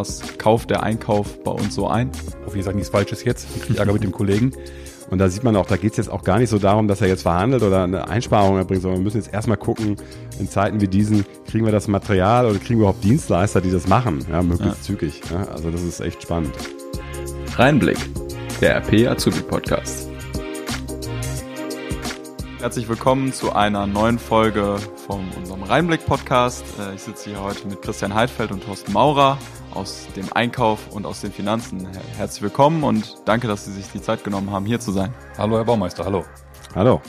was 0.00 0.38
kauft 0.38 0.70
der 0.70 0.82
Einkauf 0.82 1.42
bei 1.44 1.50
uns 1.50 1.74
so 1.74 1.86
ein. 1.86 2.10
Hoffe, 2.46 2.58
ich 2.58 2.64
sage 2.64 2.76
nichts 2.76 2.90
Falsches 2.90 3.22
jetzt. 3.22 3.46
Ich 3.54 3.62
kriege 3.62 3.78
Ärger 3.78 3.92
mit 3.92 4.02
dem 4.02 4.12
Kollegen. 4.12 4.52
Und 5.10 5.18
da 5.18 5.28
sieht 5.28 5.42
man 5.42 5.56
auch, 5.56 5.66
da 5.66 5.76
geht 5.76 5.90
es 5.90 5.96
jetzt 5.98 6.08
auch 6.08 6.22
gar 6.22 6.38
nicht 6.38 6.48
so 6.50 6.58
darum, 6.58 6.88
dass 6.88 7.00
er 7.00 7.08
jetzt 7.08 7.22
verhandelt 7.22 7.62
oder 7.62 7.82
eine 7.82 8.08
Einsparung 8.08 8.56
erbringt, 8.56 8.82
sondern 8.82 9.00
wir 9.00 9.04
müssen 9.04 9.18
jetzt 9.18 9.32
erstmal 9.32 9.56
gucken, 9.56 9.96
in 10.38 10.48
Zeiten 10.48 10.80
wie 10.80 10.88
diesen, 10.88 11.26
kriegen 11.46 11.64
wir 11.64 11.72
das 11.72 11.88
Material 11.88 12.46
oder 12.46 12.58
kriegen 12.58 12.78
wir 12.78 12.84
überhaupt 12.84 13.04
Dienstleister, 13.04 13.60
die 13.60 13.72
das 13.72 13.88
machen, 13.88 14.24
ja, 14.30 14.42
möglichst 14.42 14.78
ja. 14.78 14.82
zügig. 14.82 15.20
Ja, 15.30 15.48
also 15.48 15.70
das 15.70 15.82
ist 15.82 16.00
echt 16.00 16.22
spannend. 16.22 16.52
Reinblick, 17.56 17.98
der 18.60 18.76
RP 18.76 19.08
Azubi 19.08 19.40
Podcast. 19.40 20.08
Herzlich 22.60 22.88
willkommen 22.88 23.32
zu 23.32 23.52
einer 23.52 23.86
neuen 23.86 24.18
Folge 24.18 24.76
von 25.06 25.28
unserem 25.36 25.64
Reinblick 25.64 26.06
Podcast. 26.06 26.64
Äh, 26.78 26.94
ich 26.94 27.02
sitze 27.02 27.30
hier 27.30 27.42
heute 27.42 27.66
mit 27.66 27.82
Christian 27.82 28.14
Heidfeld 28.14 28.52
und 28.52 28.64
Thorsten 28.64 28.92
Maurer 28.92 29.38
aus 29.74 30.08
dem 30.16 30.32
Einkauf 30.32 30.88
und 30.88 31.06
aus 31.06 31.20
den 31.20 31.32
Finanzen. 31.32 31.88
Herzlich 32.16 32.42
willkommen 32.42 32.84
und 32.84 33.16
danke, 33.24 33.46
dass 33.46 33.64
Sie 33.64 33.72
sich 33.72 33.88
die 33.92 34.00
Zeit 34.00 34.24
genommen 34.24 34.50
haben, 34.50 34.66
hier 34.66 34.80
zu 34.80 34.92
sein. 34.92 35.14
Hallo, 35.38 35.56
Herr 35.56 35.64
Baumeister, 35.64 36.04
hallo. 36.04 36.24
Hallo. 36.74 37.00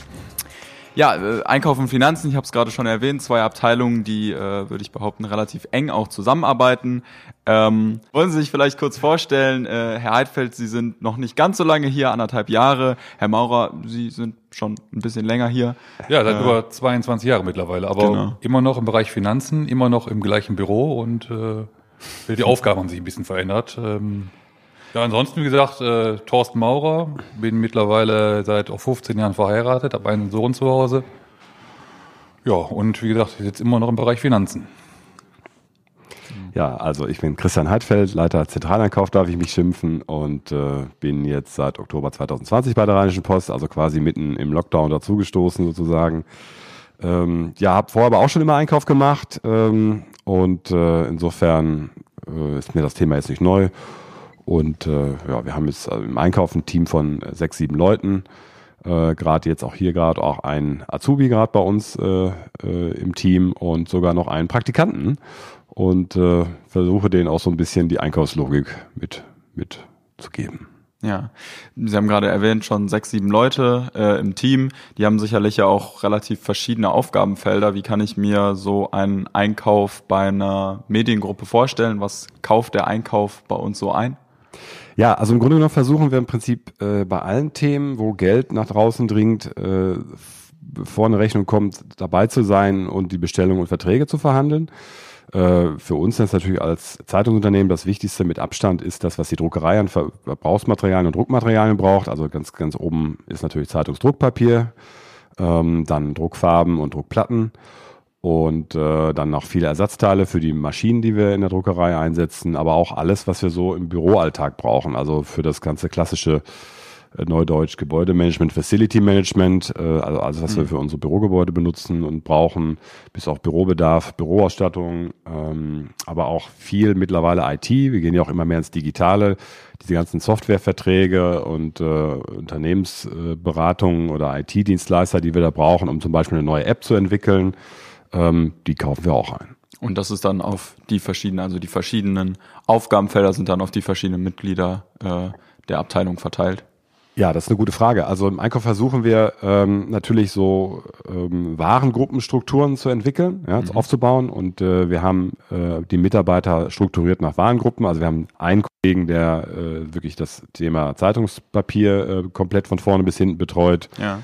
Ja, 0.94 1.16
äh, 1.16 1.44
Einkauf 1.44 1.80
und 1.80 1.88
Finanzen, 1.88 2.30
ich 2.30 2.36
habe 2.36 2.44
es 2.44 2.52
gerade 2.52 2.70
schon 2.70 2.86
erwähnt, 2.86 3.22
zwei 3.22 3.42
Abteilungen, 3.42 4.04
die, 4.04 4.32
äh, 4.32 4.70
würde 4.70 4.82
ich 4.82 4.92
behaupten, 4.92 5.24
relativ 5.24 5.66
eng 5.72 5.90
auch 5.90 6.10
zusammenarbeiten. 6.10 7.04
Ähm, 7.46 8.02
wollen 8.12 8.30
Sie 8.30 8.40
sich 8.40 8.52
vielleicht 8.52 8.78
kurz 8.78 8.98
vorstellen, 8.98 9.66
äh, 9.66 10.00
Herr 10.00 10.14
Heidfeld, 10.14 10.54
Sie 10.54 10.68
sind 10.68 11.02
noch 11.02 11.16
nicht 11.16 11.38
ganz 11.38 11.58
so 11.58 11.64
lange 11.64 11.88
hier, 11.88 12.12
anderthalb 12.12 12.50
Jahre. 12.50 12.98
Herr 13.18 13.30
Maurer, 13.30 13.74
Sie 13.86 14.10
sind 14.10 14.36
schon 14.52 14.76
ein 14.94 15.00
bisschen 15.00 15.26
länger 15.26 15.48
hier. 15.48 15.76
Ja, 16.10 16.26
seit 16.26 16.36
äh, 16.36 16.42
über 16.42 16.70
22 16.70 17.28
Jahre 17.28 17.46
mittlerweile, 17.46 17.88
aber 17.88 18.08
genau. 18.08 18.38
immer 18.42 18.60
noch 18.60 18.78
im 18.78 18.84
Bereich 18.84 19.12
Finanzen, 19.12 19.70
immer 19.70 19.88
noch 19.88 20.08
im 20.08 20.20
gleichen 20.20 20.58
Büro 20.58 21.00
und 21.00 21.32
äh, 21.32 21.64
die 22.28 22.44
Aufgaben 22.44 22.80
haben 22.80 22.90
sich 22.90 23.00
ein 23.00 23.04
bisschen 23.04 23.26
verändert. 23.26 23.78
Ähm, 23.82 24.30
ja, 24.94 25.04
ansonsten, 25.04 25.42
wie 25.42 25.46
gesagt, 25.46 25.80
äh, 25.82 26.18
Thorsten 26.26 26.60
Maurer, 26.60 27.10
bin 27.40 27.60
mittlerweile 27.60 28.44
seit 28.44 28.70
auch 28.70 28.80
15 28.80 29.18
Jahren 29.18 29.34
verheiratet, 29.34 29.94
habe 29.94 30.10
einen 30.10 30.32
Sohn 30.32 30.54
zu 30.54 30.66
Hause. 30.68 31.04
Ja, 32.44 32.54
und 32.54 33.02
wie 33.02 33.10
gesagt, 33.10 33.40
jetzt 33.40 33.62
immer 33.62 33.80
noch 33.80 33.88
im 33.88 33.96
Bereich 33.96 34.20
Finanzen. 34.20 34.68
Ja, 36.54 36.76
also 36.76 37.08
ich 37.08 37.20
bin 37.22 37.38
Christian 37.38 37.70
Heidfeld, 37.70 38.14
Leiter 38.14 38.46
Zentraleinkauf, 38.48 39.10
darf 39.10 39.30
ich 39.30 39.38
mich 39.38 39.52
schimpfen 39.52 40.02
und 40.02 40.52
äh, 40.52 40.86
bin 41.00 41.24
jetzt 41.24 41.56
seit 41.56 41.80
Oktober 41.80 42.12
2020 42.12 42.76
bei 42.76 42.86
der 42.86 42.96
Rheinischen 42.96 43.24
Post, 43.24 43.50
also 43.50 43.68
quasi 43.68 44.02
mitten 44.02 44.36
im 44.36 44.52
Lockdown 44.52 44.90
dazugestoßen 44.90 45.66
sozusagen. 45.66 46.26
Ähm, 47.02 47.54
ja, 47.58 47.74
habe 47.74 47.92
vorher 47.92 48.08
aber 48.08 48.20
auch 48.20 48.30
schon 48.30 48.42
immer 48.42 48.56
Einkauf 48.56 48.86
gemacht 48.86 49.42
ähm, 49.44 50.04
und 50.24 50.72
äh, 50.72 51.08
insofern 51.08 51.90
äh, 52.28 52.58
ist 52.58 52.76
mir 52.76 52.82
das 52.82 52.94
Thema 52.94 53.16
jetzt 53.16 53.30
nicht 53.30 53.42
neu. 53.42 53.70
Und 54.46 54.88
äh, 54.88 55.12
ja, 55.28 55.46
wir 55.46 55.56
haben 55.56 55.68
jetzt 55.68 55.90
also 55.90 56.04
im 56.04 56.18
Einkauf 56.18 56.56
ein 56.56 56.66
Team 56.66 56.86
von 56.88 57.22
sechs, 57.32 57.58
sieben 57.58 57.76
Leuten. 57.76 58.24
Äh, 58.84 59.16
gerade 59.16 59.50
jetzt 59.50 59.64
auch 59.64 59.76
hier 59.76 59.94
gerade 59.94 60.22
auch 60.22 60.40
ein 60.40 60.84
Azubi 60.88 61.30
gerade 61.30 61.52
bei 61.52 61.60
uns 61.60 61.96
äh, 61.96 62.32
äh, 62.64 62.92
im 63.00 63.14
Team 63.16 63.54
und 63.54 63.90
sogar 63.90 64.14
noch 64.14 64.28
einen 64.28 64.48
Praktikanten 64.48 65.18
und 65.68 66.16
äh, 66.16 66.46
versuche 66.68 67.10
denen 67.10 67.28
auch 67.28 67.40
so 67.40 67.50
ein 67.50 67.58
bisschen 67.58 67.90
die 67.90 68.00
Einkaufslogik 68.00 68.76
mit 68.96 69.24
mitzugeben. 69.54 70.71
Ja, 71.04 71.32
Sie 71.76 71.96
haben 71.98 72.08
gerade 72.08 72.28
erwähnt, 72.28 72.64
schon 72.64 72.88
sechs, 72.88 73.10
sieben 73.10 73.30
Leute 73.30 73.92
äh, 73.96 74.20
im 74.20 74.36
Team. 74.36 74.70
Die 75.00 75.06
haben 75.06 75.18
sicherlich 75.18 75.58
ja 75.58 75.66
auch 75.66 76.04
relativ 76.04 76.40
verschiedene 76.42 76.92
Aufgabenfelder. 76.92 77.74
Wie 77.74 77.82
kann 77.82 78.02
ich 78.02 78.18
mir 78.18 78.56
so 78.56 78.92
einen 78.92 79.28
Einkauf 79.34 80.04
bei 80.08 80.28
einer 80.28 80.84
Mediengruppe 80.88 81.48
vorstellen? 81.48 82.02
Was 82.02 82.28
kauft 82.44 82.76
der 82.76 82.86
Einkauf 82.86 83.44
bei 83.48 83.56
uns 83.56 83.80
so 83.80 83.92
ein? 83.92 84.16
Ja, 84.96 85.16
also 85.16 85.34
im 85.34 85.40
Grunde 85.40 85.56
genommen 85.56 85.72
versuchen 85.72 86.12
wir 86.12 86.20
im 86.20 86.28
Prinzip 86.28 86.74
äh, 86.80 87.04
bei 87.06 87.20
allen 87.20 87.54
Themen, 87.54 87.98
wo 87.98 88.14
Geld 88.14 88.52
nach 88.52 88.68
draußen 88.68 89.08
dringt, 89.08 89.58
äh, 89.58 89.96
bevor 90.62 91.08
eine 91.08 91.18
Rechnung 91.18 91.48
kommt, 91.48 91.80
dabei 91.98 92.28
zu 92.28 92.44
sein 92.44 92.88
und 92.88 93.12
die 93.12 93.18
Bestellungen 93.18 93.62
und 93.62 93.68
Verträge 93.68 94.06
zu 94.06 94.20
verhandeln. 94.20 94.70
Äh, 95.34 95.78
für 95.78 95.96
uns 95.96 96.20
ist 96.20 96.34
natürlich 96.34 96.62
als 96.62 97.00
Zeitungsunternehmen 97.06 97.70
das 97.70 97.86
Wichtigste 97.86 98.24
mit 98.24 98.40
Abstand 98.40 98.82
ist 98.82 99.04
das, 99.04 99.18
was 99.18 99.30
die 99.30 99.36
Druckerei 99.36 99.80
an 99.80 99.88
Verbrauchsmaterialien 99.88 101.08
und 101.08 101.16
Druckmaterialien 101.16 101.78
braucht. 101.78 102.10
Also 102.10 102.28
ganz, 102.30 102.54
ganz 102.54 102.76
oben 102.76 103.20
ist 103.28 103.44
natürlich 103.44 103.70
Zeitungsdruckpapier, 103.70 104.74
ähm, 105.40 105.86
dann 105.86 106.14
Druckfarben 106.14 106.80
und 106.80 106.94
Druckplatten 106.94 107.52
und 108.22 108.76
äh, 108.76 109.14
dann 109.14 109.32
noch 109.32 109.44
viele 109.44 109.68
Ersatzteile 109.68 110.26
für 110.28 110.40
die 110.40 110.54
Maschinen, 110.54 111.02
die 111.02 111.16
wir 111.16 111.34
in 111.34 111.42
der 111.42 111.50
Druckerei 111.50 111.98
einsetzen, 111.98 112.56
aber 112.56 112.74
auch 112.74 112.92
alles, 112.92 113.26
was 113.26 113.42
wir 113.42 113.50
so 113.50 113.74
im 113.74 113.90
Büroalltag 113.90 114.58
brauchen. 114.58 114.96
Also 114.96 115.24
für 115.24 115.42
das 115.42 115.62
ganze 115.62 115.90
klassische 115.90 116.44
Neudeutsch 117.18 117.76
Gebäudemanagement, 117.76 118.54
Facility 118.54 119.02
Management, 119.02 119.74
äh, 119.78 119.82
also 119.82 120.20
alles, 120.22 120.42
was 120.42 120.56
mhm. 120.56 120.62
wir 120.62 120.68
für 120.68 120.78
unsere 120.78 120.98
Bürogebäude 120.98 121.52
benutzen 121.52 122.04
und 122.04 122.24
brauchen, 122.24 122.78
bis 123.12 123.28
auf 123.28 123.42
Bürobedarf, 123.42 124.14
Büroausstattung, 124.14 125.12
ähm, 125.26 125.90
aber 126.06 126.28
auch 126.28 126.50
viel 126.50 126.96
mittlerweile 126.96 127.42
IT. 127.54 127.70
Wir 127.70 128.00
gehen 128.00 128.14
ja 128.14 128.22
auch 128.22 128.30
immer 128.30 128.46
mehr 128.46 128.60
ins 128.60 128.72
Digitale. 128.72 129.36
Diese 129.82 129.94
ganzen 129.94 130.20
Softwareverträge 130.20 131.44
und 131.44 131.82
äh, 131.82 131.84
Unternehmensberatungen 131.84 134.10
äh, 134.10 134.14
oder 134.14 134.40
IT-Dienstleister, 134.40 135.20
die 135.20 135.34
wir 135.34 135.42
da 135.42 135.50
brauchen, 135.50 135.90
um 135.90 136.00
zum 136.00 136.12
Beispiel 136.12 136.38
eine 136.38 136.46
neue 136.46 136.66
App 136.66 136.84
zu 136.84 136.96
entwickeln, 136.96 137.56
ähm, 138.14 138.54
die 138.68 138.76
kaufen 138.76 139.04
wir 139.04 139.14
auch 139.14 139.34
ein. 139.34 139.56
Und 139.82 139.98
das 139.98 140.12
ist 140.12 140.24
dann 140.24 140.42
auf 140.42 140.76
die 140.90 141.00
verschiedenen, 141.00 141.40
also 141.40 141.58
die 141.58 141.68
verschiedenen 141.68 142.38
Aufgabenfelder 142.68 143.34
sind 143.34 143.50
dann 143.50 143.62
auf 143.62 143.72
die 143.72 143.82
verschiedenen 143.82 144.24
Mitglieder 144.24 144.86
äh, 145.04 145.30
der 145.68 145.80
Abteilung 145.80 146.20
verteilt. 146.20 146.64
Ja, 147.22 147.34
das 147.34 147.44
ist 147.44 147.50
eine 147.50 147.58
gute 147.58 147.72
Frage. 147.72 148.08
Also 148.08 148.28
im 148.28 148.40
Einkauf 148.40 148.64
versuchen 148.64 149.04
wir 149.04 149.34
ähm, 149.44 149.92
natürlich 149.92 150.32
so 150.32 150.82
ähm, 151.08 151.56
Warengruppenstrukturen 151.56 152.78
zu 152.78 152.90
entwickeln, 152.90 153.46
ja, 153.48 153.62
mhm. 153.62 153.70
aufzubauen. 153.76 154.32
Und 154.32 154.60
äh, 154.60 154.90
wir 154.90 155.04
haben 155.04 155.34
äh, 155.52 155.84
die 155.92 156.00
Mitarbeiter 156.00 156.72
strukturiert 156.72 157.22
nach 157.22 157.38
Warengruppen. 157.38 157.86
Also 157.86 158.02
wir 158.02 158.08
haben 158.08 158.28
einen 158.40 158.64
Kollegen, 158.64 159.06
der 159.06 159.48
äh, 159.50 159.94
wirklich 159.94 160.16
das 160.16 160.42
Thema 160.54 160.96
Zeitungspapier 160.96 162.10
äh, 162.10 162.24
komplett 162.34 162.68
von 162.68 162.80
vorne 162.80 163.04
bis 163.04 163.20
hinten 163.20 163.38
betreut. 163.38 163.90
Ja. 164.00 164.22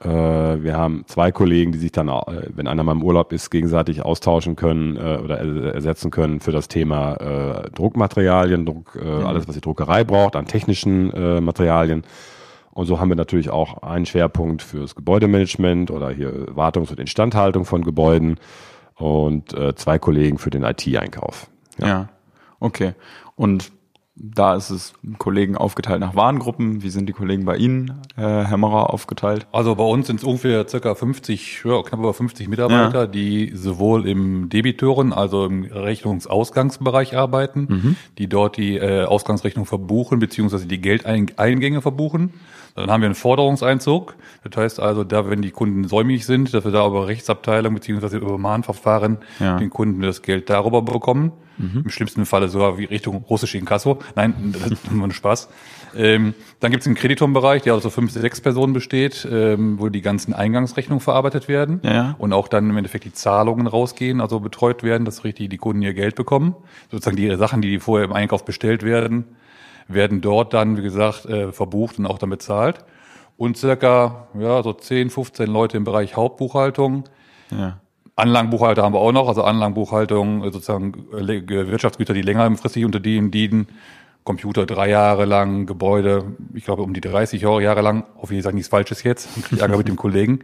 Äh, 0.00 0.08
wir 0.08 0.76
haben 0.76 1.04
zwei 1.06 1.32
Kollegen, 1.32 1.72
die 1.72 1.78
sich 1.78 1.92
dann, 1.92 2.08
äh, 2.08 2.48
wenn 2.54 2.66
einer 2.66 2.82
mal 2.82 2.92
im 2.92 3.02
Urlaub 3.02 3.32
ist, 3.32 3.50
gegenseitig 3.50 4.04
austauschen 4.04 4.54
können 4.54 4.96
äh, 4.96 5.18
oder 5.22 5.38
ersetzen 5.38 6.10
können 6.10 6.40
für 6.40 6.52
das 6.52 6.68
Thema 6.68 7.66
Druckmaterialien, 7.74 8.66
Druck, 8.66 8.94
mhm. 8.94 9.26
alles, 9.26 9.48
was 9.48 9.54
die 9.54 9.60
Druckerei 9.60 10.04
braucht, 10.04 10.36
an 10.36 10.46
technischen 10.46 11.08
Materialien. 11.42 12.04
Und 12.72 12.86
so 12.86 13.00
haben 13.00 13.08
wir 13.08 13.16
natürlich 13.16 13.50
auch 13.50 13.82
einen 13.82 14.06
Schwerpunkt 14.06 14.62
fürs 14.62 14.94
Gebäudemanagement 14.94 15.90
oder 15.90 16.10
hier 16.10 16.46
Wartungs- 16.54 16.90
und 16.90 17.00
Instandhaltung 17.00 17.64
von 17.64 17.82
Gebäuden 17.82 18.38
und 18.96 19.54
zwei 19.76 19.98
Kollegen 19.98 20.38
für 20.38 20.50
den 20.50 20.62
IT-Einkauf. 20.62 21.48
Ja. 21.78 21.86
ja, 21.86 22.08
okay. 22.60 22.92
Und 23.34 23.72
da 24.18 24.54
ist 24.54 24.70
es 24.70 24.94
Kollegen 25.18 25.56
aufgeteilt 25.58 26.00
nach 26.00 26.16
Warengruppen. 26.16 26.82
Wie 26.82 26.88
sind 26.88 27.06
die 27.06 27.12
Kollegen 27.12 27.44
bei 27.44 27.56
Ihnen, 27.56 28.00
äh, 28.16 28.22
Herr 28.22 28.56
Maurer, 28.56 28.92
aufgeteilt? 28.92 29.46
Also 29.52 29.74
bei 29.74 29.84
uns 29.84 30.06
sind 30.06 30.20
es 30.20 30.24
ungefähr 30.24 30.66
circa 30.66 30.94
50, 30.94 31.62
ja, 31.64 31.82
knapp 31.82 32.00
über 32.00 32.14
50 32.14 32.48
Mitarbeiter, 32.48 33.00
ja. 33.00 33.06
die 33.06 33.52
sowohl 33.54 34.08
im 34.08 34.48
Debitoren, 34.48 35.12
also 35.12 35.44
im 35.44 35.64
Rechnungsausgangsbereich 35.64 37.14
arbeiten, 37.14 37.66
mhm. 37.68 37.96
die 38.16 38.26
dort 38.26 38.56
die 38.56 38.78
äh, 38.78 39.04
Ausgangsrechnung 39.04 39.66
verbuchen, 39.66 40.18
beziehungsweise 40.18 40.66
die 40.66 40.80
Geldeingänge 40.80 41.82
verbuchen. 41.82 42.32
Dann 42.74 42.90
haben 42.90 43.02
wir 43.02 43.06
einen 43.06 43.14
Forderungseinzug. 43.14 44.16
Das 44.44 44.56
heißt 44.56 44.80
also, 44.80 45.04
da, 45.04 45.28
wenn 45.28 45.42
die 45.42 45.50
Kunden 45.50 45.88
säumig 45.88 46.24
sind, 46.24 46.52
dass 46.54 46.64
wir 46.64 46.72
da 46.72 46.86
über 46.86 47.06
Rechtsabteilung 47.06 47.74
beziehungsweise 47.74 48.16
über 48.16 48.38
Mahnverfahren 48.38 49.18
ja. 49.40 49.58
den 49.58 49.70
Kunden 49.70 50.00
das 50.00 50.22
Geld 50.22 50.48
darüber 50.48 50.82
bekommen. 50.82 51.32
Mhm. 51.58 51.82
Im 51.84 51.90
schlimmsten 51.90 52.26
Falle 52.26 52.48
sogar 52.48 52.78
wie 52.78 52.84
Richtung 52.84 53.24
russische 53.28 53.58
Inkasso. 53.58 53.98
Nein, 54.14 54.34
das 54.52 54.72
ist 54.72 54.92
nur 54.92 55.06
ein 55.06 55.12
Spaß. 55.12 55.48
Ähm, 55.96 56.34
dann 56.60 56.70
gibt 56.70 56.82
es 56.82 56.86
einen 56.86 56.96
Kreditorbereich, 56.96 57.62
der 57.62 57.74
aus 57.74 57.82
so 57.82 57.90
fünf, 57.90 58.12
sechs 58.12 58.40
Personen 58.40 58.72
besteht, 58.72 59.26
ähm, 59.30 59.78
wo 59.78 59.88
die 59.88 60.02
ganzen 60.02 60.34
Eingangsrechnungen 60.34 61.00
verarbeitet 61.00 61.48
werden 61.48 61.80
ja. 61.82 62.14
und 62.18 62.32
auch 62.32 62.48
dann 62.48 62.68
im 62.68 62.76
Endeffekt 62.76 63.04
die 63.04 63.12
Zahlungen 63.12 63.66
rausgehen, 63.66 64.20
also 64.20 64.40
betreut 64.40 64.82
werden, 64.82 65.04
dass 65.04 65.24
richtig 65.24 65.50
die 65.50 65.56
Kunden 65.56 65.82
ihr 65.82 65.94
Geld 65.94 66.14
bekommen. 66.14 66.54
Sozusagen 66.90 67.16
die 67.16 67.34
Sachen, 67.36 67.62
die 67.62 67.78
vorher 67.78 68.06
im 68.06 68.12
Einkauf 68.12 68.44
bestellt 68.44 68.82
werden, 68.82 69.24
werden 69.88 70.20
dort 70.20 70.52
dann, 70.52 70.76
wie 70.76 70.82
gesagt, 70.82 71.26
äh, 71.26 71.52
verbucht 71.52 71.98
und 71.98 72.06
auch 72.06 72.18
dann 72.18 72.30
bezahlt. 72.30 72.84
Und 73.36 73.56
circa 73.56 74.28
ja, 74.38 74.62
so 74.62 74.72
10, 74.72 75.10
15 75.10 75.46
Leute 75.46 75.76
im 75.76 75.84
Bereich 75.84 76.16
Hauptbuchhaltung. 76.16 77.04
Ja. 77.50 77.80
Anlagenbuchhalter 78.16 78.82
haben 78.82 78.94
wir 78.94 79.00
auch 79.00 79.12
noch, 79.12 79.28
also 79.28 79.44
Anlagenbuchhaltung, 79.44 80.42
äh, 80.42 80.50
sozusagen 80.50 81.06
äh, 81.12 81.68
Wirtschaftsgüter, 81.68 82.14
die 82.14 82.22
längerfristig 82.22 82.84
unter 82.84 82.98
denen 82.98 83.30
dienen. 83.30 83.68
Computer 84.24 84.66
drei 84.66 84.88
Jahre 84.88 85.24
lang, 85.24 85.66
Gebäude, 85.66 86.24
ich 86.52 86.64
glaube 86.64 86.82
um 86.82 86.92
die 86.92 87.00
30 87.00 87.42
Jahre 87.42 87.80
lang, 87.80 88.04
hoffe 88.20 88.34
ich 88.34 88.42
sage 88.42 88.56
nichts 88.56 88.68
Falsches 88.68 89.04
jetzt, 89.04 89.28
ich 89.52 89.60
Ärger 89.60 89.76
mit 89.76 89.86
dem 89.86 89.96
Kollegen. 89.96 90.40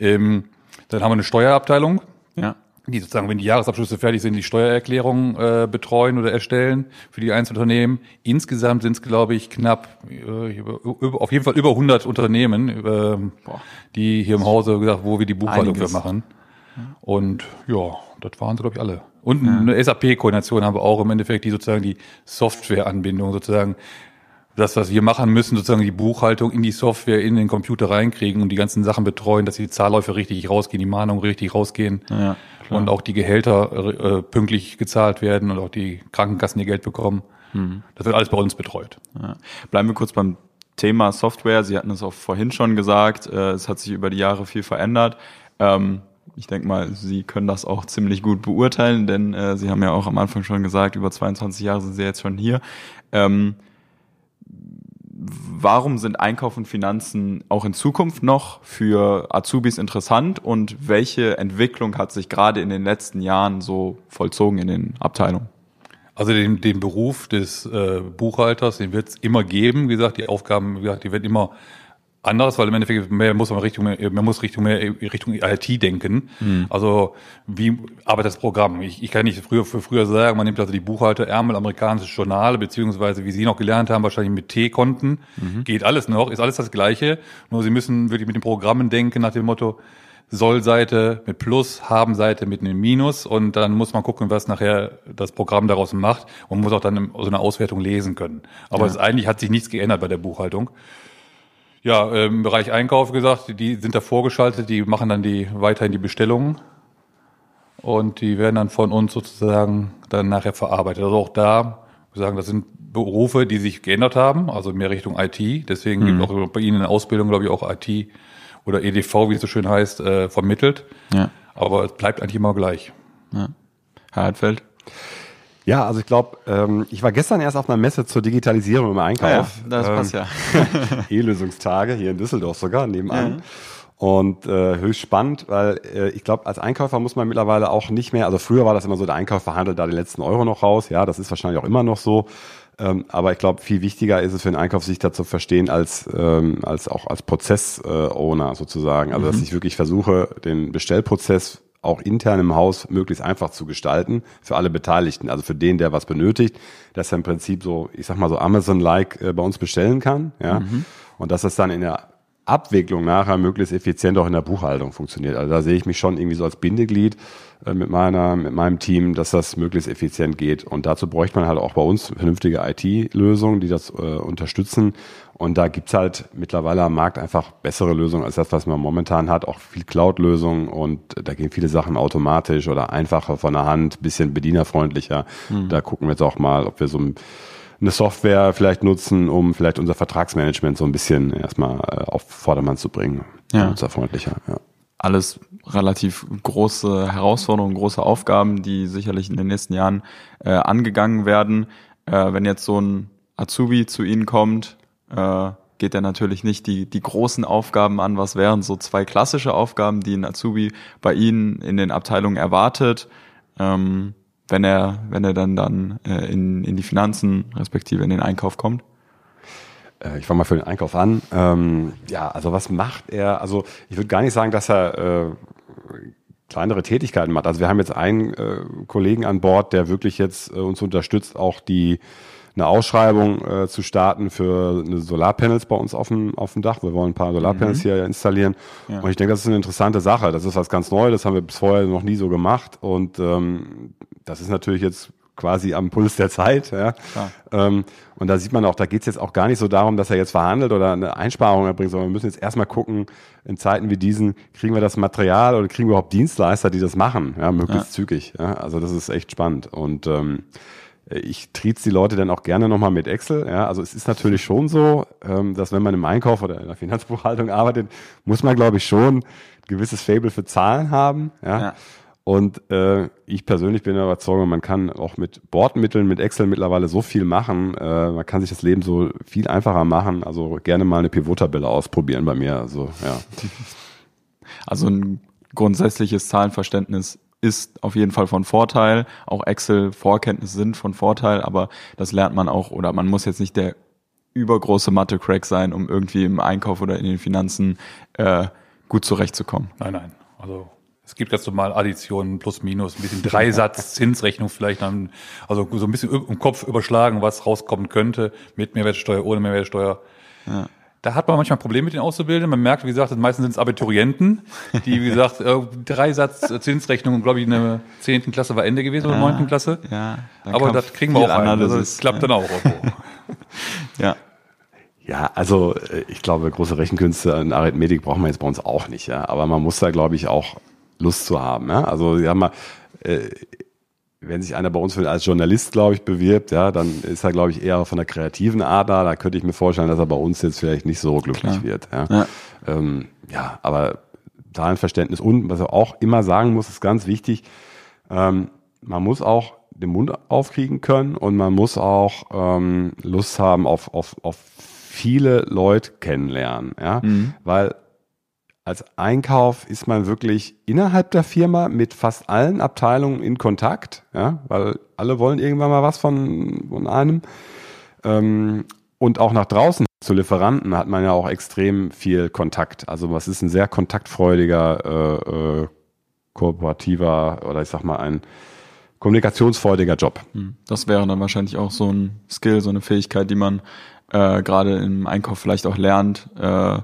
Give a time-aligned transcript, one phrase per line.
[0.00, 0.44] Ähm,
[0.88, 2.00] dann haben wir eine Steuerabteilung,
[2.34, 2.56] ja.
[2.88, 7.30] die sozusagen, wenn die Jahresabschlüsse fertig sind, die Steuererklärung äh, betreuen oder erstellen für die
[7.30, 8.00] Einzelunternehmen.
[8.24, 10.80] Insgesamt sind es, glaube ich, knapp, äh, über,
[11.20, 13.16] auf jeden Fall über 100 Unternehmen, äh,
[13.94, 16.24] die hier im Hause gesagt, wo wir die Buchhaltung für machen.
[17.00, 19.02] Und ja, das waren sie, glaube ich, alle.
[19.22, 19.58] Und ja.
[19.58, 23.76] eine SAP-Koordination haben wir auch im Endeffekt, die sozusagen die Softwareanbindung sozusagen
[24.56, 28.42] das, was wir machen müssen, sozusagen die Buchhaltung in die Software, in den Computer reinkriegen
[28.42, 32.36] und die ganzen Sachen betreuen, dass die Zahlläufe richtig rausgehen, die Mahnungen richtig rausgehen ja,
[32.68, 37.22] und auch die Gehälter äh, pünktlich gezahlt werden und auch die Krankenkassen ihr Geld bekommen.
[37.52, 37.82] Mhm.
[37.94, 38.98] Das wird alles bei uns betreut.
[39.20, 39.36] Ja.
[39.70, 40.36] Bleiben wir kurz beim
[40.76, 41.62] Thema Software.
[41.64, 44.62] Sie hatten es auch vorhin schon gesagt, äh, es hat sich über die Jahre viel
[44.62, 45.16] verändert.
[45.58, 46.02] Ähm,
[46.36, 49.90] ich denke mal, Sie können das auch ziemlich gut beurteilen, denn äh, Sie haben ja
[49.90, 52.60] auch am Anfang schon gesagt, über 22 Jahre sind Sie jetzt schon hier.
[53.12, 53.56] Ähm,
[55.12, 61.96] warum sind Einkauf und Finanzen auch in Zukunft noch für Azubis interessant und welche Entwicklung
[61.98, 65.48] hat sich gerade in den letzten Jahren so vollzogen in den Abteilungen?
[66.14, 69.88] Also den, den Beruf des äh, Buchhalters, den wird es immer geben.
[69.88, 71.50] Wie gesagt, die Aufgaben, wie gesagt, die werden immer
[72.22, 75.82] anderes, weil im Endeffekt mehr muss man Richtung mehr, man muss Richtung mehr Richtung IT
[75.82, 76.28] denken.
[76.40, 76.66] Mhm.
[76.68, 77.14] Also
[77.46, 78.82] wie arbeitet das Programm?
[78.82, 82.14] Ich, ich kann nicht früher für früher sagen, man nimmt also die Buchhalter Ärmel amerikanische
[82.14, 85.20] Journale beziehungsweise wie Sie noch gelernt haben, wahrscheinlich mit T-Konten.
[85.36, 85.64] Mhm.
[85.64, 87.18] Geht alles noch, ist alles das Gleiche.
[87.50, 89.78] Nur Sie müssen wirklich mit den Programmen denken nach dem Motto
[90.30, 95.32] Soll-Seite mit Plus, Haben-Seite mit einem Minus und dann muss man gucken, was nachher das
[95.32, 98.42] Programm daraus macht und muss auch dann so eine Auswertung lesen können.
[98.68, 99.00] Aber ja.
[99.00, 100.70] eigentlich hat sich nichts geändert bei der Buchhaltung.
[101.82, 105.98] Ja, im Bereich Einkauf gesagt, die sind da vorgeschaltet, die machen dann die weiterhin die
[105.98, 106.60] Bestellungen
[107.78, 111.04] und die werden dann von uns sozusagen dann nachher verarbeitet.
[111.04, 115.18] Also auch da, wir sagen, das sind Berufe, die sich geändert haben, also mehr Richtung
[115.18, 115.38] IT.
[115.68, 116.18] Deswegen mhm.
[116.18, 118.08] gibt auch bei Ihnen in der Ausbildung, glaube ich, auch IT
[118.66, 120.84] oder EDV, wie es so schön heißt, äh, vermittelt.
[121.14, 121.30] Ja.
[121.54, 122.92] Aber es bleibt eigentlich immer gleich.
[123.32, 123.48] Ja.
[124.12, 124.62] Herr Hartfeld?
[125.70, 128.98] Ja, also ich glaube, ähm, ich war gestern erst auf einer Messe zur Digitalisierung im
[128.98, 129.28] Einkauf.
[129.28, 130.26] Ah ja, das ähm, passt ja.
[131.10, 133.36] E-Lösungstage hier in Düsseldorf sogar nebenan.
[133.36, 133.44] Ja.
[133.96, 138.12] Und äh, höchst spannend, weil äh, ich glaube, als Einkäufer muss man mittlerweile auch nicht
[138.12, 140.64] mehr, also früher war das immer so, der Einkäufer handelt da den letzten Euro noch
[140.64, 142.26] raus, ja, das ist wahrscheinlich auch immer noch so.
[142.76, 145.70] Ähm, aber ich glaube, viel wichtiger ist es für den Einkauf, sich da zu verstehen
[145.70, 149.12] als, ähm, als auch als Prozess-Owner sozusagen.
[149.12, 149.30] Also, mhm.
[149.30, 154.56] dass ich wirklich versuche, den Bestellprozess auch intern im Haus möglichst einfach zu gestalten für
[154.56, 155.30] alle Beteiligten.
[155.30, 156.58] Also für den, der was benötigt,
[156.92, 160.32] dass er im Prinzip so, ich sag mal so Amazon-like äh, bei uns bestellen kann,
[160.42, 160.60] ja.
[160.60, 160.84] Mhm.
[161.18, 162.09] Und dass es dann in der
[162.50, 165.36] Abwicklung nachher möglichst effizient auch in der Buchhaltung funktioniert.
[165.36, 167.16] Also da sehe ich mich schon irgendwie so als Bindeglied
[167.64, 170.64] äh, mit meiner, mit meinem Team, dass das möglichst effizient geht.
[170.64, 174.94] Und dazu bräuchte man halt auch bei uns vernünftige IT-Lösungen, die das äh, unterstützen.
[175.34, 179.30] Und da gibt's halt mittlerweile am Markt einfach bessere Lösungen als das, was man momentan
[179.30, 179.46] hat.
[179.46, 184.34] Auch viel Cloud-Lösungen und da gehen viele Sachen automatisch oder einfacher von der Hand, bisschen
[184.34, 185.24] bedienerfreundlicher.
[185.48, 185.70] Mhm.
[185.70, 187.14] Da gucken wir jetzt auch mal, ob wir so ein
[187.80, 192.76] eine Software vielleicht nutzen, um vielleicht unser Vertragsmanagement so ein bisschen erstmal äh, auf Vordermann
[192.76, 193.24] zu bringen.
[193.52, 193.66] Ja.
[193.66, 194.60] Nutzerfreundlicher, ja.
[194.98, 200.02] Alles relativ große Herausforderungen, große Aufgaben, die sicherlich in den nächsten Jahren
[200.40, 201.66] äh, angegangen werden.
[202.04, 204.76] Äh, wenn jetzt so ein Azubi zu Ihnen kommt,
[205.14, 208.18] äh, geht er natürlich nicht die, die großen Aufgaben an.
[208.18, 213.08] Was wären so zwei klassische Aufgaben, die ein Azubi bei Ihnen in den Abteilungen erwartet?
[213.58, 214.14] Ähm,
[214.50, 218.56] wenn er, wenn er dann, dann äh, in, in die Finanzen respektive in den Einkauf
[218.56, 218.82] kommt?
[220.00, 221.22] Äh, ich fange mal für den Einkauf an.
[221.32, 223.40] Ähm, ja, also was macht er?
[223.40, 225.30] Also ich würde gar nicht sagen, dass er äh,
[226.48, 227.46] kleinere Tätigkeiten macht.
[227.46, 231.36] Also wir haben jetzt einen äh, Kollegen an Bord, der wirklich jetzt äh, uns unterstützt,
[231.36, 232.00] auch die
[232.56, 236.82] eine Ausschreibung äh, zu starten für eine Solarpanels bei uns auf dem, auf dem Dach.
[236.82, 237.82] Wir wollen ein paar Solarpanels mhm.
[237.82, 238.56] hier installieren.
[238.88, 239.00] Ja.
[239.00, 240.32] Und ich denke, das ist eine interessante Sache.
[240.32, 241.12] Das ist was ganz Neues.
[241.12, 242.78] Das haben wir bis vorher noch nie so gemacht.
[242.80, 243.94] Und ähm,
[244.30, 246.70] das ist natürlich jetzt quasi am Puls der Zeit.
[246.70, 246.94] Ja.
[247.50, 247.84] Ähm,
[248.16, 250.10] und da sieht man auch, da geht es jetzt auch gar nicht so darum, dass
[250.10, 253.06] er jetzt verhandelt oder eine Einsparung erbringt, sondern wir müssen jetzt erstmal gucken,
[253.44, 256.94] in Zeiten wie diesen, kriegen wir das Material oder kriegen wir überhaupt Dienstleister, die das
[256.94, 257.92] machen, ja, möglichst ja.
[257.92, 258.34] zügig.
[258.38, 258.54] Ja.
[258.54, 259.72] Also das ist echt spannend.
[259.72, 260.44] Und ähm,
[261.06, 263.46] ich triez die Leute dann auch gerne nochmal mit Excel.
[263.48, 266.66] Ja, also es ist natürlich schon so, ähm, dass wenn man im Einkauf oder in
[266.66, 267.88] der Finanzbuchhaltung arbeitet,
[268.24, 269.24] muss man, glaube ich, schon ein
[269.66, 271.32] gewisses Fable für Zahlen haben.
[271.42, 271.60] Ja.
[271.60, 271.74] ja.
[272.30, 276.86] Und äh, ich persönlich bin der Überzeugung, man kann auch mit Bordmitteln, mit Excel mittlerweile
[276.86, 277.74] so viel machen.
[277.74, 280.22] Äh, man kann sich das Leben so viel einfacher machen.
[280.22, 282.54] Also gerne mal eine Pivot-Tabelle ausprobieren bei mir.
[282.56, 283.20] Also ja.
[284.64, 285.20] Also ein
[285.56, 289.06] grundsätzliches Zahlenverständnis ist auf jeden Fall von Vorteil.
[289.26, 293.56] Auch Excel-Vorkenntnisse sind von Vorteil, aber das lernt man auch oder man muss jetzt nicht
[293.56, 293.74] der
[294.34, 297.76] übergroße Mathe-Crack sein, um irgendwie im Einkauf oder in den Finanzen
[298.12, 298.46] äh,
[298.88, 299.72] gut zurechtzukommen.
[299.80, 300.12] Nein, nein.
[300.38, 300.68] Also
[301.10, 305.10] Es gibt ganz normal Additionen, plus minus, ein bisschen Dreisatz, Zinsrechnung vielleicht, dann,
[305.48, 310.00] also so ein bisschen im Kopf überschlagen, was rauskommen könnte, mit Mehrwertsteuer, ohne Mehrwertsteuer.
[310.46, 310.68] Ja.
[311.02, 312.48] Da hat man manchmal Probleme mit den Auszubildenden.
[312.50, 314.42] Man merkt, wie gesagt, meistens sind es Abiturienten,
[314.86, 319.06] die, wie gesagt, äh, Dreisatz Zinsrechnung, glaube ich, in der zehnten Klasse war Ende gewesen
[319.06, 319.80] oder neunten Klasse.
[319.90, 320.18] Ja.
[320.44, 321.60] Aber das kriegen wir auch an.
[321.60, 322.28] Also das klappt ja.
[322.28, 322.92] dann auch irgendwo.
[323.98, 324.14] ja.
[325.04, 328.86] Ja, also äh, ich glaube, große Rechenkünste in Arithmetik brauchen wir jetzt bei uns auch
[328.86, 329.28] nicht, ja.
[329.28, 330.60] Aber man muss da, glaube ich, auch
[331.00, 331.68] Lust zu haben.
[331.68, 331.84] Ja?
[331.84, 332.50] Also ja mal,
[333.00, 333.30] äh,
[334.20, 337.50] wenn sich einer bei uns als Journalist, glaube ich, bewirbt, ja, dann ist er, glaube
[337.52, 339.02] ich, eher von der kreativen Art da.
[339.02, 341.62] Da könnte ich mir vorstellen, dass er bei uns jetzt vielleicht nicht so glücklich Klar.
[341.62, 341.88] wird.
[341.90, 342.04] Ja.
[342.10, 342.26] Ja.
[342.66, 344.00] Ähm, ja, aber
[344.52, 347.44] Zahlenverständnis und was er auch immer sagen muss, ist ganz wichtig.
[348.10, 348.50] Ähm,
[348.82, 353.94] man muss auch den Mund aufkriegen können und man muss auch ähm, Lust haben auf,
[353.94, 354.36] auf, auf
[354.90, 357.34] viele Leute kennenlernen, ja, mhm.
[357.44, 357.74] weil
[358.70, 364.44] als Einkauf ist man wirklich innerhalb der Firma mit fast allen Abteilungen in Kontakt, ja,
[364.46, 367.22] weil alle wollen irgendwann mal was von, von einem.
[368.04, 368.64] Ähm,
[368.98, 372.88] und auch nach draußen zu Lieferanten hat man ja auch extrem viel Kontakt.
[372.88, 375.68] Also was ist ein sehr kontaktfreudiger, äh, äh,
[376.32, 378.20] kooperativer oder ich sag mal ein
[379.00, 380.20] kommunikationsfreudiger Job.
[380.32, 380.54] Hm.
[380.68, 383.62] Das wäre dann wahrscheinlich auch so ein Skill, so eine Fähigkeit, die man
[384.12, 386.28] äh, gerade im Einkauf vielleicht auch lernt.
[386.38, 386.78] Äh,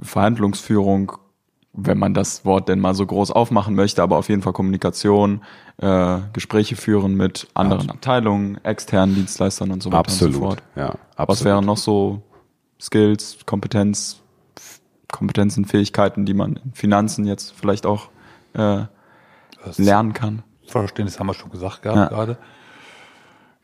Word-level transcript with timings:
Verhandlungsführung, 0.00 1.12
wenn 1.72 1.98
man 1.98 2.14
das 2.14 2.44
Wort 2.44 2.68
denn 2.68 2.78
mal 2.80 2.94
so 2.94 3.04
groß 3.04 3.30
aufmachen 3.30 3.74
möchte, 3.74 4.02
aber 4.02 4.16
auf 4.16 4.28
jeden 4.28 4.42
Fall 4.42 4.52
Kommunikation, 4.52 5.42
äh, 5.78 6.18
Gespräche 6.32 6.76
führen 6.76 7.16
mit 7.16 7.48
anderen 7.54 7.80
absolut. 7.80 7.96
Abteilungen, 7.96 8.64
externen 8.64 9.14
Dienstleistern 9.14 9.72
und 9.72 9.82
so 9.82 9.90
weiter 9.90 9.98
absolut. 9.98 10.34
und 10.34 10.40
so 10.40 10.46
fort. 10.46 10.62
Ja, 10.76 10.86
absolut. 11.16 11.28
Was 11.28 11.44
wären 11.44 11.64
noch 11.64 11.76
so 11.76 12.22
Skills, 12.80 13.38
Kompetenz, 13.44 14.20
Kompetenzen, 15.10 15.64
Fähigkeiten, 15.64 16.26
die 16.26 16.34
man 16.34 16.56
in 16.56 16.72
Finanzen 16.72 17.24
jetzt 17.24 17.52
vielleicht 17.52 17.86
auch 17.86 18.08
äh, 18.54 18.84
lernen 19.76 20.12
kann? 20.12 20.42
Verständnis 20.66 21.18
haben 21.18 21.26
wir 21.26 21.34
schon 21.34 21.50
gesagt 21.50 21.82
gehabt 21.82 21.98
ja. 21.98 22.06
gerade. 22.08 22.38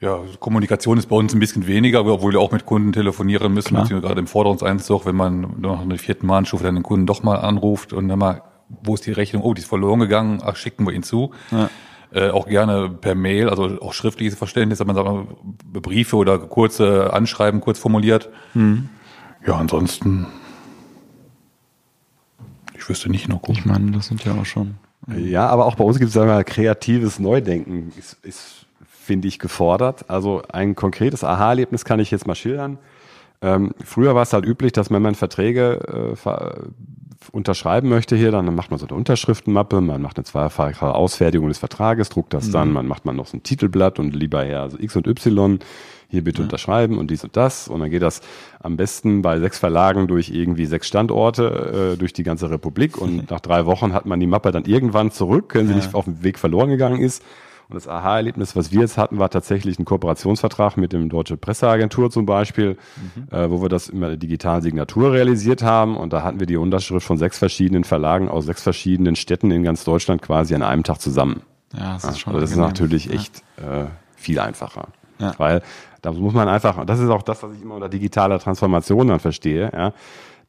Ja, 0.01 0.19
Kommunikation 0.39 0.97
ist 0.97 1.11
bei 1.11 1.17
uns 1.17 1.35
ein 1.35 1.41
bisschen 1.41 1.67
weniger, 1.67 2.07
obwohl 2.07 2.33
wir 2.33 2.41
auch 2.41 2.53
mit 2.53 2.65
Kunden 2.65 2.93
telefonieren 2.93 3.53
müssen, 3.53 3.75
beziehungsweise 3.75 4.01
gerade 4.01 4.21
im 4.21 4.27
Forderungseinzug, 4.27 5.05
wenn 5.05 5.15
man 5.15 5.61
nach 5.61 5.81
einer 5.81 5.99
vierten 5.99 6.27
Mahnstufe 6.27 6.65
dann 6.65 6.77
den 6.77 6.83
Kunden 6.83 7.05
doch 7.05 7.23
mal 7.23 7.37
anruft 7.37 7.93
und 7.93 8.09
dann 8.09 8.19
mal, 8.19 8.43
wo 8.83 8.95
ist 8.95 9.05
die 9.05 9.13
Rechnung? 9.13 9.43
Oh, 9.43 9.53
die 9.53 9.61
ist 9.61 9.69
verloren 9.69 10.01
gegangen, 10.01 10.41
ach, 10.43 10.57
schicken 10.57 10.87
wir 10.87 10.95
ihn 10.95 11.03
zu. 11.03 11.33
Ja. 11.51 11.69
Äh, 12.13 12.31
auch 12.31 12.49
gerne 12.49 12.89
per 12.89 13.15
Mail, 13.15 13.51
also 13.51 13.79
auch 13.83 13.93
schriftliches 13.93 14.39
Verständnis, 14.39 14.79
dass 14.79 14.87
man 14.87 14.97
sagt, 14.97 15.27
Briefe 15.71 16.17
oder 16.17 16.39
kurze 16.39 17.13
Anschreiben 17.13 17.61
kurz 17.61 17.79
formuliert. 17.79 18.31
Mhm. 18.55 18.89
Ja, 19.47 19.57
ansonsten, 19.57 20.27
ich 22.75 22.89
wüsste 22.89 23.11
nicht 23.11 23.29
noch 23.29 23.43
gut. 23.43 23.59
Ich 23.59 23.67
meine, 23.67 23.91
das 23.93 24.07
sind 24.07 24.25
ja 24.25 24.33
auch 24.33 24.47
schon. 24.47 24.77
Ja, 25.15 25.47
aber 25.49 25.67
auch 25.67 25.75
bei 25.75 25.85
uns 25.85 25.99
gibt 25.99 26.11
es 26.11 26.17
einmal 26.17 26.43
kreatives 26.45 27.19
Neudenken. 27.19 27.93
Ist, 27.99 28.17
ist 28.25 28.67
finde 29.11 29.27
ich, 29.27 29.41
gefordert. 29.41 30.05
Also 30.07 30.43
ein 30.53 30.77
konkretes 30.77 31.25
Aha-Erlebnis 31.25 31.85
kann 31.85 31.99
ich 31.99 32.13
jetzt 32.13 32.29
mal 32.29 32.37
schildern. 32.37 32.79
Ähm, 33.43 33.73
früher 33.85 34.15
war 34.15 34.23
es 34.23 34.33
halt 34.33 34.47
üblich, 34.47 34.71
dass 34.71 34.93
wenn 34.93 35.03
man 35.03 35.17
Verträge 35.17 36.15
äh, 36.15 37.33
unterschreiben 37.33 37.89
möchte 37.89 38.15
hier, 38.15 38.31
dann 38.31 38.55
macht 38.55 38.71
man 38.71 38.79
so 38.79 38.87
eine 38.87 38.97
Unterschriftenmappe, 38.97 39.81
man 39.81 40.01
macht 40.01 40.17
eine 40.17 40.25
zweifache 40.25 40.95
Ausfertigung 40.95 41.49
des 41.49 41.59
Vertrages, 41.59 42.09
druckt 42.09 42.33
das 42.35 42.47
mhm. 42.47 42.53
dann, 42.53 42.73
man 42.73 42.87
macht 42.87 43.05
man 43.05 43.17
noch 43.17 43.27
so 43.27 43.37
ein 43.37 43.43
Titelblatt 43.43 43.99
und 43.99 44.15
lieber 44.15 44.45
her, 44.45 44.61
also 44.61 44.79
X 44.79 44.95
und 44.95 45.09
Y, 45.09 45.59
hier 46.07 46.23
bitte 46.23 46.39
ja. 46.39 46.45
unterschreiben 46.45 46.97
und 46.97 47.11
dies 47.11 47.25
und 47.25 47.37
das. 47.37 47.67
Und 47.67 47.81
dann 47.81 47.91
geht 47.91 48.03
das 48.03 48.21
am 48.61 48.77
besten 48.77 49.23
bei 49.23 49.41
sechs 49.41 49.59
Verlagen 49.59 50.07
durch 50.07 50.31
irgendwie 50.31 50.67
sechs 50.67 50.87
Standorte, 50.87 51.95
äh, 51.95 51.99
durch 51.99 52.13
die 52.13 52.23
ganze 52.23 52.49
Republik. 52.49 52.97
Und 52.97 53.29
nach 53.33 53.41
drei 53.41 53.67
Wochen 53.67 53.93
hat 53.93 54.07
man 54.07 54.21
die 54.21 54.29
Mappe 54.29 54.53
dann 54.53 54.67
irgendwann 54.67 55.11
zurück, 55.11 55.51
wenn 55.55 55.67
sie 55.67 55.73
ja. 55.73 55.79
nicht 55.79 55.95
auf 55.95 56.05
dem 56.05 56.23
Weg 56.23 56.39
verloren 56.39 56.69
gegangen 56.69 57.01
ist. 57.01 57.25
Und 57.71 57.77
das 57.77 57.87
Aha-Erlebnis, 57.87 58.57
was 58.57 58.73
wir 58.73 58.81
jetzt 58.81 58.99
hatten, 58.99 59.21
war 59.21 59.31
tatsächlich 59.31 59.79
ein 59.79 59.85
Kooperationsvertrag 59.85 60.77
mit 60.77 60.93
dem 60.93 61.09
Deutsche 61.09 61.37
Presseagentur 61.37 62.11
zum 62.11 62.27
Beispiel, 62.27 62.77
mhm. 63.15 63.29
äh, 63.33 63.49
wo 63.49 63.63
wir 63.63 63.69
das 63.69 63.89
in 63.89 64.01
der 64.01 64.17
digitalen 64.17 64.61
Signatur 64.61 65.13
realisiert 65.13 65.63
haben. 65.63 65.97
Und 65.97 66.13
da 66.13 66.25
hatten 66.25 66.41
wir 66.41 66.49
die 66.49 66.57
Unterschrift 66.57 67.07
von 67.07 67.17
sechs 67.17 67.39
verschiedenen 67.39 67.85
Verlagen 67.85 68.29
aus 68.29 68.47
sechs 68.47 68.65
verschiedenen 68.65 69.15
Städten 69.15 69.53
in 69.53 69.63
ganz 69.63 69.85
Deutschland 69.85 70.21
quasi 70.21 70.53
an 70.57 70.63
einem 70.63 70.83
Tag 70.83 71.01
zusammen. 71.01 71.43
Ja, 71.73 71.93
das 71.93 72.05
ist 72.05 72.19
schon. 72.19 72.33
Also 72.35 72.41
das 72.41 72.51
ist 72.51 72.57
natürlich 72.57 73.13
echt 73.13 73.45
ja. 73.63 73.83
äh, 73.83 73.87
viel 74.17 74.41
einfacher. 74.41 74.89
Ja. 75.21 75.35
Weil 75.39 75.63
da 76.03 76.11
muss 76.11 76.35
man 76.35 76.49
einfach, 76.49 76.85
das 76.87 76.99
ist 76.99 77.09
auch 77.09 77.23
das, 77.23 77.41
was 77.45 77.55
ich 77.55 77.63
immer 77.63 77.77
unter 77.77 77.89
digitaler 77.89 78.41
Transformation 78.41 79.07
dann 79.07 79.21
verstehe. 79.21 79.71
Ja. 79.73 79.93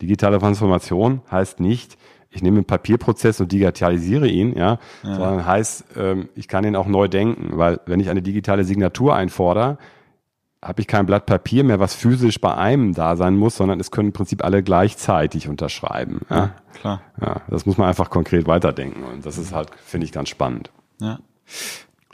Digitale 0.02 0.40
Transformation 0.40 1.22
heißt 1.30 1.60
nicht, 1.60 2.00
ich 2.32 2.42
nehme 2.42 2.58
einen 2.58 2.66
Papierprozess 2.66 3.42
und 3.42 3.52
digitalisiere 3.52 4.28
ihn, 4.28 4.58
ja, 4.58 4.80
ja. 5.04 5.16
sondern 5.16 5.46
heißt, 5.46 5.86
ähm, 5.98 6.30
ich 6.36 6.48
kann 6.48 6.64
ihn 6.64 6.76
auch 6.76 6.88
neu 6.88 7.08
denken, 7.08 7.58
weil 7.58 7.82
wenn 7.86 8.00
ich 8.00 8.10
eine 8.10 8.22
digitale 8.22 8.64
Signatur 8.64 9.16
einfordere, 9.16 9.78
habe 10.64 10.80
ich 10.80 10.88
kein 10.88 11.06
Blatt 11.06 11.26
Papier 11.26 11.64
mehr, 11.64 11.80
was 11.80 11.96
physisch 11.96 12.40
bei 12.40 12.56
einem 12.56 12.94
da 12.94 13.16
sein 13.16 13.36
muss, 13.36 13.58
sondern 13.58 13.80
es 13.80 13.92
können 13.92 14.10
im 14.10 14.14
Prinzip 14.14 14.44
alle 14.44 14.64
gleichzeitig 14.64 15.50
unterschreiben. 15.50 16.22
Ja, 16.30 16.36
ja 16.38 16.56
klar. 16.74 17.02
Ja, 17.20 17.42
das 17.50 17.66
muss 17.66 17.78
man 17.78 17.88
einfach 17.88 18.10
konkret 18.10 18.48
weiterdenken 18.48 19.04
und 19.04 19.26
das 19.26 19.38
ist 19.38 19.54
halt, 19.54 19.70
finde 19.84 20.06
ich, 20.06 20.12
ganz 20.12 20.30
spannend. 20.30 20.72
Ja, 21.00 21.20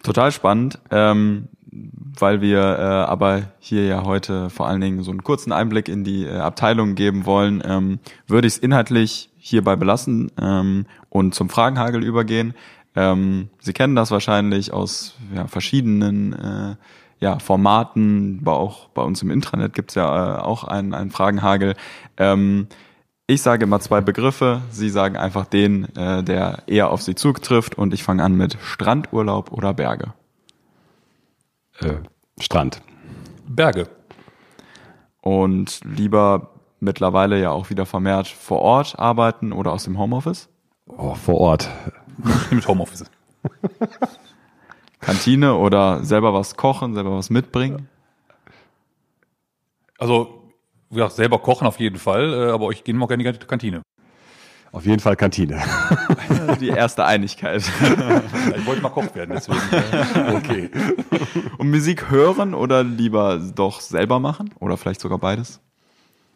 total 0.02 0.32
spannend, 0.32 0.80
ähm, 0.92 1.50
weil 1.70 2.40
wir 2.40 2.60
äh, 2.60 2.82
aber 2.82 3.44
hier 3.60 3.86
ja 3.86 4.06
heute 4.06 4.50
vor 4.50 4.68
allen 4.68 4.80
Dingen 4.80 5.04
so 5.04 5.12
einen 5.12 5.24
kurzen 5.24 5.52
Einblick 5.52 5.90
in 5.90 6.06
die 6.06 6.24
äh, 6.24 6.38
Abteilung 6.38 6.96
geben 6.96 7.26
wollen, 7.26 7.62
ähm, 7.66 8.00
würde 8.26 8.48
ich 8.48 8.56
es 8.56 8.60
inhaltlich 8.60 9.30
hierbei 9.50 9.76
belassen 9.76 10.32
ähm, 10.40 10.86
und 11.10 11.34
zum 11.34 11.50
Fragenhagel 11.50 12.04
übergehen. 12.04 12.54
Ähm, 12.96 13.50
Sie 13.60 13.74
kennen 13.74 13.96
das 13.96 14.12
wahrscheinlich 14.12 14.74
aus 14.74 15.16
ja, 15.34 15.48
verschiedenen 15.48 16.34
äh, 16.34 16.76
ja, 17.20 17.40
Formaten, 17.40 18.40
aber 18.42 18.58
auch 18.58 18.90
bei 18.90 19.02
uns 19.02 19.22
im 19.22 19.32
Intranet 19.32 19.74
gibt's 19.74 19.96
ja 19.96 20.38
äh, 20.38 20.42
auch 20.42 20.64
einen, 20.64 20.94
einen 20.94 21.12
Fragenhagel. 21.12 21.76
Ähm, 22.18 22.68
ich 23.26 23.42
sage 23.42 23.64
immer 23.64 23.80
zwei 23.80 24.02
Begriffe, 24.02 24.62
Sie 24.72 24.90
sagen 24.90 25.18
einfach 25.18 25.46
den, 25.46 25.96
äh, 25.96 26.24
der 26.24 26.64
eher 26.68 26.92
auf 26.92 27.02
Sie 27.02 27.16
zutrifft 27.16 27.78
und 27.78 27.94
ich 27.94 28.04
fange 28.04 28.24
an 28.24 28.36
mit 28.36 28.58
Strandurlaub 28.62 29.52
oder 29.52 29.74
Berge. 29.74 30.14
Äh, 31.80 31.96
Strand. 32.40 32.82
Berge. 33.48 33.90
Und 35.22 35.82
lieber 35.84 36.57
mittlerweile 36.80 37.40
ja 37.40 37.52
auch 37.52 37.70
wieder 37.70 37.86
vermehrt 37.86 38.28
vor 38.28 38.60
Ort 38.60 38.98
arbeiten 39.00 39.52
oder 39.52 39.72
aus 39.74 39.84
dem 39.84 39.98
Homeoffice? 39.98 40.50
Oh, 40.88 41.16
vor 41.16 41.36
Ort. 41.36 41.70
Mit 42.52 42.68
Homeoffice. 42.68 43.06
Kantine 45.00 45.56
oder 45.56 46.04
selber 46.04 46.34
was 46.34 46.56
kochen, 46.56 46.94
selber 46.94 47.18
was 47.18 47.30
mitbringen? 47.30 47.88
Also, 49.98 50.52
ja, 50.90 51.10
selber 51.10 51.40
kochen 51.40 51.68
auf 51.68 51.80
jeden 51.80 51.98
Fall, 51.98 52.34
äh, 52.34 52.52
aber 52.52 52.72
ich 52.72 52.84
gehe 52.84 53.00
auch 53.00 53.08
gerne 53.08 53.24
in 53.24 53.40
die 53.40 53.46
Kantine. 53.46 53.82
Auf 54.72 54.86
jeden 54.86 55.00
Fall 55.00 55.16
Kantine. 55.16 55.62
Die 56.60 56.68
erste 56.68 57.06
Einigkeit. 57.06 57.62
ich 58.58 58.66
wollte 58.66 58.82
mal 58.82 58.90
Koch 58.90 59.16
werden, 59.16 59.34
deswegen. 59.34 59.60
Okay. 60.36 60.70
Und 61.58 61.72
Musik 61.72 62.12
hören 62.12 62.54
oder 62.54 62.84
lieber 62.84 63.40
doch 63.40 63.80
selber 63.80 64.20
machen? 64.20 64.54
Oder 64.60 64.78
vielleicht 64.78 65.02
sogar 65.02 65.18
beides? 65.18 65.62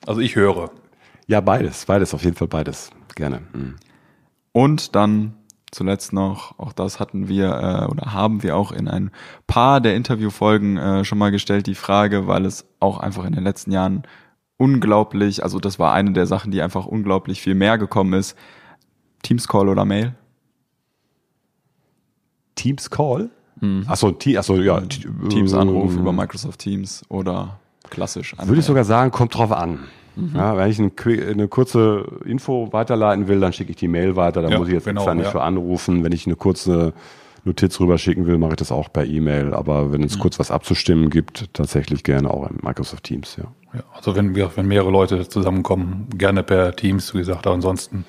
Also 0.05 0.22
ich 0.22 0.36
höre. 0.36 0.72
Ja, 1.27 1.41
beides, 1.41 1.86
beides, 1.86 2.13
auf 2.13 2.24
jeden 2.24 2.36
Fall 2.36 2.48
beides. 2.48 2.89
Gerne. 3.15 3.41
Mhm. 3.53 3.75
Und 4.51 4.96
dann 4.96 5.36
zuletzt 5.72 6.12
noch, 6.12 6.60
auch 6.60 6.74
das 6.74 7.00
hatten 7.00 7.27
wir 7.27 7.48
äh, 7.48 7.91
oder 7.91 8.13
haben 8.13 8.43
wir 8.43 8.58
auch 8.58 8.72
in 8.72 8.88
ein 8.88 9.12
paar 9.48 9.79
der 9.79 9.96
Interviewfolgen 9.96 10.77
äh, 10.77 11.05
schon 11.05 11.17
mal 11.17 11.31
gestellt, 11.31 11.67
die 11.67 11.75
Frage, 11.75 12.27
weil 12.27 12.46
es 12.46 12.65
auch 12.79 13.00
einfach 13.00 13.25
in 13.25 13.34
den 13.34 13.43
letzten 13.43 13.72
Jahren 13.72 14.03
unglaublich, 14.58 15.43
also 15.43 15.60
das 15.60 15.79
war 15.79 15.93
eine 15.93 16.12
der 16.12 16.27
Sachen, 16.27 16.51
die 16.51 16.62
einfach 16.62 16.86
unglaublich 16.86 17.41
viel 17.41 17.55
mehr 17.55 17.77
gekommen 17.77 18.13
ist. 18.13 18.38
Teams 19.24 19.48
Call 19.48 19.70
oder 19.70 19.86
Mail? 19.86 20.15
Teams 22.55 22.89
Call? 22.89 23.29
Mhm. 23.60 23.86
Achso, 23.88 24.15
achso, 24.36 24.55
ja. 24.58 24.81
Teams 24.81 25.53
Anruf 25.53 25.96
über 25.96 26.12
Microsoft 26.12 26.60
Teams 26.60 27.03
oder 27.08 27.61
klassisch. 27.91 28.36
Würde 28.43 28.60
ich 28.60 28.65
sogar 28.65 28.83
sagen, 28.83 29.12
kommt 29.12 29.38
drauf 29.38 29.51
an. 29.51 29.79
Mhm. 30.15 30.31
Ja, 30.36 30.57
wenn 30.57 30.69
ich 30.69 30.79
eine, 30.79 30.91
eine, 31.29 31.48
kurze 31.48 32.05
Info 32.25 32.74
weiterleiten 32.74 33.27
will, 33.27 33.39
dann 33.39 33.53
schicke 33.53 33.71
ich 33.71 33.77
die 33.77 33.88
Mail 33.88 34.15
weiter. 34.15 34.41
Da 34.41 34.50
ja, 34.50 34.57
muss 34.57 34.67
ich 34.67 34.74
jetzt 34.74 34.86
genau, 34.86 35.13
nicht 35.13 35.25
ja. 35.25 35.31
für 35.31 35.43
anrufen. 35.43 36.03
Wenn 36.03 36.12
ich 36.12 36.25
eine 36.25 36.36
kurze 36.36 36.93
Notiz 37.43 37.79
rüberschicken 37.79 38.25
will, 38.27 38.38
mache 38.38 38.51
ich 38.51 38.57
das 38.57 38.71
auch 38.71 38.91
per 38.91 39.05
E-Mail. 39.05 39.53
Aber 39.53 39.91
wenn 39.91 40.03
es 40.03 40.17
mhm. 40.17 40.21
kurz 40.21 40.39
was 40.39 40.51
abzustimmen 40.51 41.10
gibt, 41.10 41.53
tatsächlich 41.53 42.03
gerne 42.03 42.29
auch 42.29 42.50
in 42.50 42.57
Microsoft 42.62 43.03
Teams, 43.03 43.38
ja. 43.38 43.45
ja 43.74 43.83
also 43.95 44.15
wenn, 44.15 44.36
wenn 44.36 44.67
mehrere 44.67 44.91
Leute 44.91 45.27
zusammenkommen, 45.27 46.07
gerne 46.17 46.43
per 46.43 46.75
Teams, 46.75 47.13
wie 47.13 47.19
gesagt, 47.19 47.48
aber 47.48 47.55
ansonsten 47.55 48.05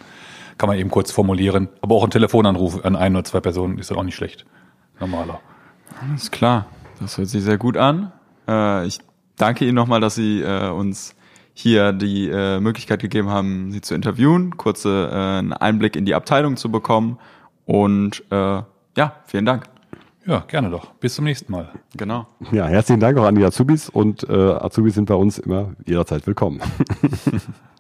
kann 0.58 0.68
man 0.68 0.78
eben 0.78 0.90
kurz 0.90 1.12
formulieren. 1.12 1.68
Aber 1.80 1.94
auch 1.94 2.04
ein 2.04 2.10
Telefonanruf 2.10 2.84
an 2.84 2.96
ein 2.96 3.14
oder 3.14 3.24
zwei 3.24 3.40
Personen 3.40 3.78
ist 3.78 3.90
dann 3.90 3.98
auch 3.98 4.04
nicht 4.04 4.16
schlecht. 4.16 4.44
Normaler. 5.00 5.40
Alles 6.08 6.30
klar. 6.30 6.66
Das 7.00 7.18
hört 7.18 7.28
sich 7.28 7.42
sehr 7.42 7.58
gut 7.58 7.76
an. 7.76 8.12
Äh, 8.46 8.86
ich 8.86 9.00
danke 9.36 9.64
Ihnen 9.64 9.74
nochmal, 9.74 10.00
dass 10.00 10.14
Sie 10.14 10.40
äh, 10.40 10.68
uns 10.70 11.14
hier 11.54 11.92
die 11.92 12.28
äh, 12.28 12.60
Möglichkeit 12.60 13.00
gegeben 13.00 13.28
haben, 13.28 13.72
Sie 13.72 13.80
zu 13.80 13.94
interviewen, 13.94 14.56
kurze 14.56 15.10
äh, 15.12 15.38
einen 15.38 15.52
Einblick 15.52 15.96
in 15.96 16.04
die 16.04 16.14
Abteilung 16.14 16.56
zu 16.56 16.70
bekommen. 16.70 17.18
Und 17.66 18.24
äh, 18.30 18.62
ja, 18.96 19.16
vielen 19.26 19.46
Dank. 19.46 19.64
Ja, 20.24 20.44
gerne 20.46 20.70
doch. 20.70 20.92
Bis 20.94 21.14
zum 21.14 21.24
nächsten 21.24 21.50
Mal. 21.50 21.70
Genau. 21.96 22.26
Ja, 22.52 22.66
herzlichen 22.66 23.00
Dank 23.00 23.18
auch 23.18 23.24
an 23.24 23.34
die 23.34 23.44
Azubis 23.44 23.88
und 23.88 24.28
äh, 24.28 24.32
Azubis 24.32 24.94
sind 24.94 25.06
bei 25.06 25.14
uns 25.14 25.38
immer 25.38 25.72
jederzeit 25.84 26.26
willkommen. 26.26 26.60